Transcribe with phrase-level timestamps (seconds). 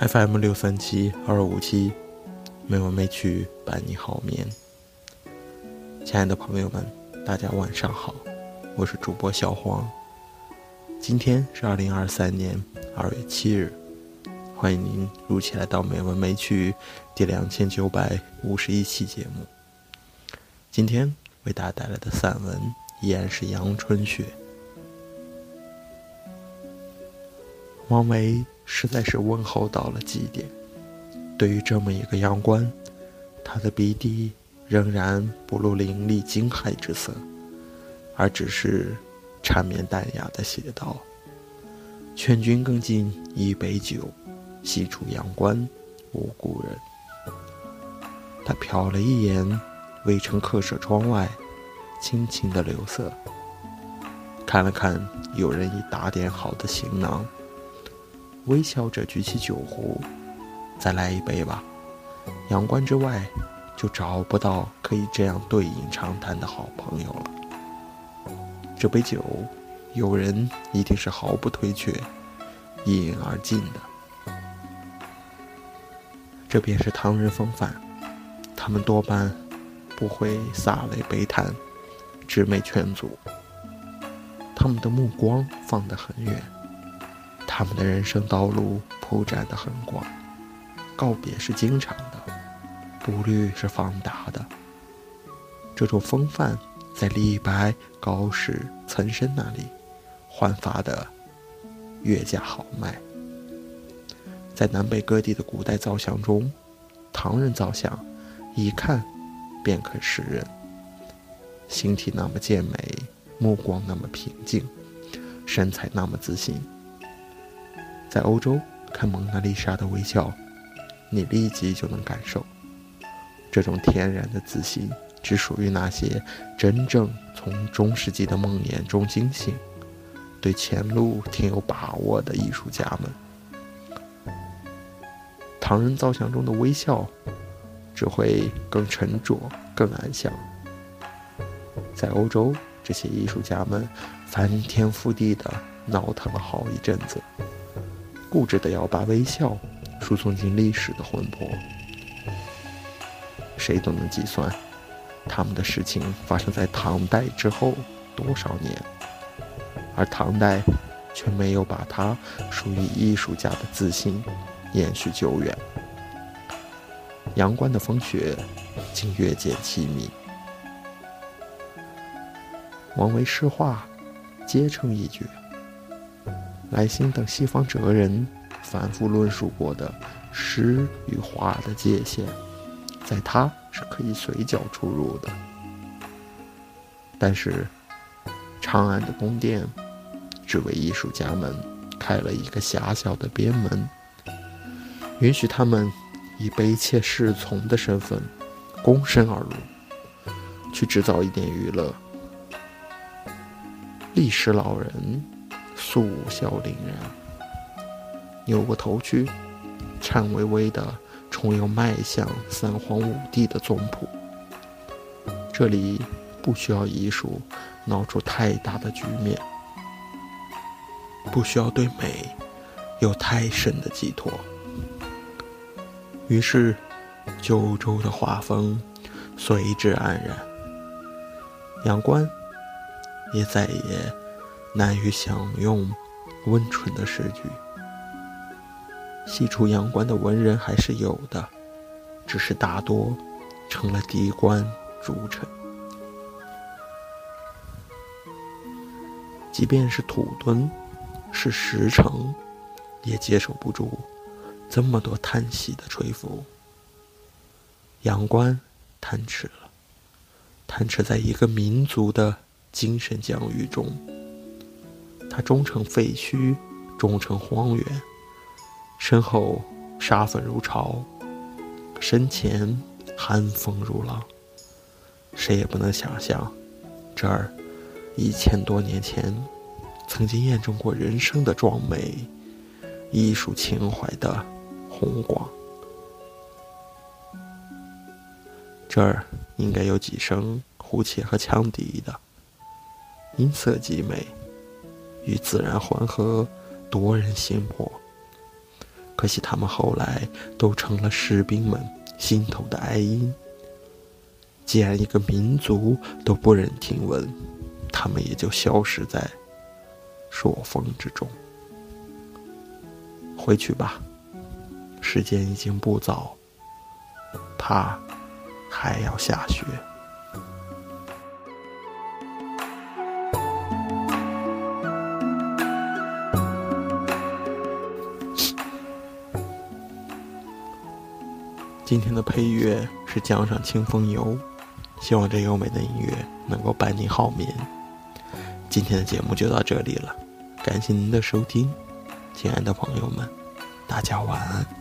[0.00, 1.92] FM 六三七二五七，
[2.66, 4.48] 没完没曲伴你好眠。
[6.06, 6.82] 亲爱的朋友们，
[7.26, 8.14] 大家晚上好，
[8.76, 9.86] 我是主播小黄。
[10.98, 12.58] 今天是二零二三年
[12.96, 13.70] 二月七日，
[14.56, 16.72] 欢迎您如期来到《没完没曲》
[17.14, 19.44] 第两千九百五十一期节目。
[20.70, 22.58] 今天为大家带来的散文
[23.02, 24.24] 依然是阳春雪。
[27.88, 28.42] 王维
[28.72, 30.46] 实在是温厚到了极点。
[31.36, 32.70] 对于这么一个阳关，
[33.44, 34.30] 他的鼻底
[34.68, 37.12] 仍然不露凌厉惊骇之色，
[38.14, 38.96] 而只是
[39.42, 40.96] 缠绵淡雅的写道
[42.14, 44.08] ：“劝君更尽一杯酒，
[44.62, 45.68] 西出阳关
[46.12, 46.78] 无故人。”
[48.46, 49.60] 他瞟了一眼
[50.04, 51.28] 未城客舍窗外，
[52.00, 53.12] 轻轻的柳色，
[54.46, 57.26] 看了看有人已打点好的行囊。
[58.46, 60.00] 微笑着举起酒壶，
[60.78, 61.62] 再来一杯吧。
[62.48, 63.24] 阳关之外，
[63.76, 67.24] 就找不到可以这样对饮长谈的好朋友了。
[68.78, 69.24] 这杯酒，
[69.94, 71.92] 有人一定是毫不推却，
[72.84, 74.32] 一饮而尽的。
[76.48, 77.74] 这便是唐人风范，
[78.56, 79.30] 他们多半
[79.96, 81.54] 不会洒泪悲叹，
[82.26, 83.16] 直媚劝阻，
[84.56, 86.42] 他们的目光放得很远。
[87.52, 90.06] 他们的人生道路铺展得很广，
[90.94, 92.22] 告别是经常的，
[93.00, 94.46] 步履是放达的。
[95.74, 96.56] 这种风范
[96.94, 99.66] 在李白、高适、岑参那里
[100.28, 101.04] 焕发的
[102.04, 102.96] 越加豪迈。
[104.54, 106.50] 在南北各地的古代造像中，
[107.12, 107.98] 唐人造像
[108.54, 109.02] 一看
[109.64, 110.46] 便可识人，
[111.66, 112.72] 形体那么健美，
[113.38, 114.64] 目光那么平静，
[115.44, 116.54] 身材那么自信。
[118.10, 118.60] 在欧洲
[118.92, 120.32] 看蒙娜丽莎的微笑，
[121.10, 122.44] 你立即就能感受，
[123.52, 124.90] 这种天然的自信
[125.22, 126.20] 只属于那些
[126.58, 129.54] 真正从中世纪的梦魇中惊醒、
[130.40, 134.34] 对前路挺有把握的艺术家们。
[135.60, 137.06] 唐人造像中的微笑，
[137.94, 139.38] 只会更沉着、
[139.72, 140.32] 更安详。
[141.94, 142.52] 在欧洲，
[142.82, 143.88] 这些艺术家们
[144.26, 145.48] 翻天覆地的
[145.86, 147.22] 闹腾了好一阵子。
[148.30, 149.58] 固执的要把微笑
[150.00, 151.50] 输送进历史的魂魄，
[153.56, 154.48] 谁都能计算，
[155.26, 157.74] 他们的事情发生在唐代之后
[158.14, 158.72] 多少年，
[159.96, 160.62] 而唐代
[161.12, 162.16] 却没有把它
[162.50, 164.22] 属于艺术家的自信
[164.72, 165.56] 延续久远。
[167.34, 168.36] 阳关的风雪
[168.94, 170.08] 竟越见凄迷。
[172.96, 173.86] 王维诗画
[174.46, 175.24] 皆成一绝。
[176.70, 178.26] 莱辛等西方哲人
[178.62, 179.92] 反复论述过的
[180.30, 182.24] 诗与画的界限，
[183.04, 185.28] 在他是可以随脚出入的。
[187.18, 187.66] 但是，
[188.60, 189.66] 长安的宫殿
[190.46, 191.52] 只为艺术家们
[191.98, 193.88] 开了一个狭小的边门，
[195.18, 195.90] 允许他们
[196.38, 198.22] 以卑怯侍从的身份
[198.84, 199.52] 躬身而入，
[200.72, 201.92] 去制造一点娱乐。
[204.14, 205.39] 历史老人。
[205.92, 206.96] 素笑凛然，
[208.44, 209.28] 扭过头去，
[210.00, 210.96] 颤巍巍地
[211.32, 214.08] 重又迈向三皇五帝的宗谱。
[215.52, 216.00] 这里
[216.40, 217.42] 不需要艺术
[217.84, 219.36] 闹出太大的局面，
[221.32, 222.24] 不需要对美
[223.00, 224.32] 有太深的寄托。
[226.28, 226.76] 于是，
[227.42, 228.80] 九州的画风
[229.36, 230.38] 随之黯然，
[231.84, 232.30] 阳关
[233.34, 234.19] 也再也。
[234.74, 235.90] 难于享用
[236.46, 237.42] 温纯的诗句。
[239.26, 241.48] 西出阳关的文人还是有的，
[242.26, 243.16] 只是大多
[243.68, 244.64] 成了低官
[245.02, 245.46] 逐臣。
[249.52, 250.70] 即便是土墩，
[251.32, 252.34] 是石城，
[253.04, 253.98] 也接受不住
[254.68, 256.44] 这么多叹息的吹拂。
[258.02, 258.58] 阳关
[259.00, 259.70] 贪吃了，
[260.66, 262.34] 贪吃在一个民族的
[262.72, 263.94] 精神疆域中。
[265.40, 266.54] 终成废墟，
[266.98, 268.02] 终成荒原，
[268.98, 269.62] 身后
[269.98, 271.02] 沙粉如潮，
[272.00, 272.80] 身前
[273.16, 274.22] 寒风如浪。
[275.34, 276.52] 谁也不能想象，
[277.14, 277.52] 这儿
[278.16, 279.34] 一千多年前
[280.08, 282.14] 曾经验证过人生的壮美，
[283.12, 284.44] 艺术情怀的
[284.88, 285.48] 宏广。
[288.88, 289.24] 这儿
[289.56, 292.18] 应该有几声胡切和羌笛的，
[293.36, 294.26] 音色极美。
[295.24, 296.46] 与自然缓和，
[296.90, 297.90] 夺人心魄。
[299.16, 300.26] 可惜他们后来
[300.56, 301.80] 都成了士兵们
[302.18, 303.32] 心头的哀音。
[304.64, 307.28] 既然一个民族都不忍听闻，
[307.92, 309.28] 他们也就消失在
[310.30, 311.28] 朔风之中。
[313.36, 314.00] 回去吧，
[315.00, 316.36] 时间已经不早，
[317.58, 317.98] 怕
[318.70, 319.64] 还要下雪。
[331.90, 334.24] 今天的配乐是《江上清风游》。
[335.00, 336.12] 希望这优美的音乐
[336.46, 337.52] 能够伴你好眠。
[338.68, 340.14] 今天的节目就到这里了，
[340.62, 341.68] 感谢您的收听，
[342.32, 343.28] 亲爱的朋友们，
[343.88, 344.79] 大家晚安。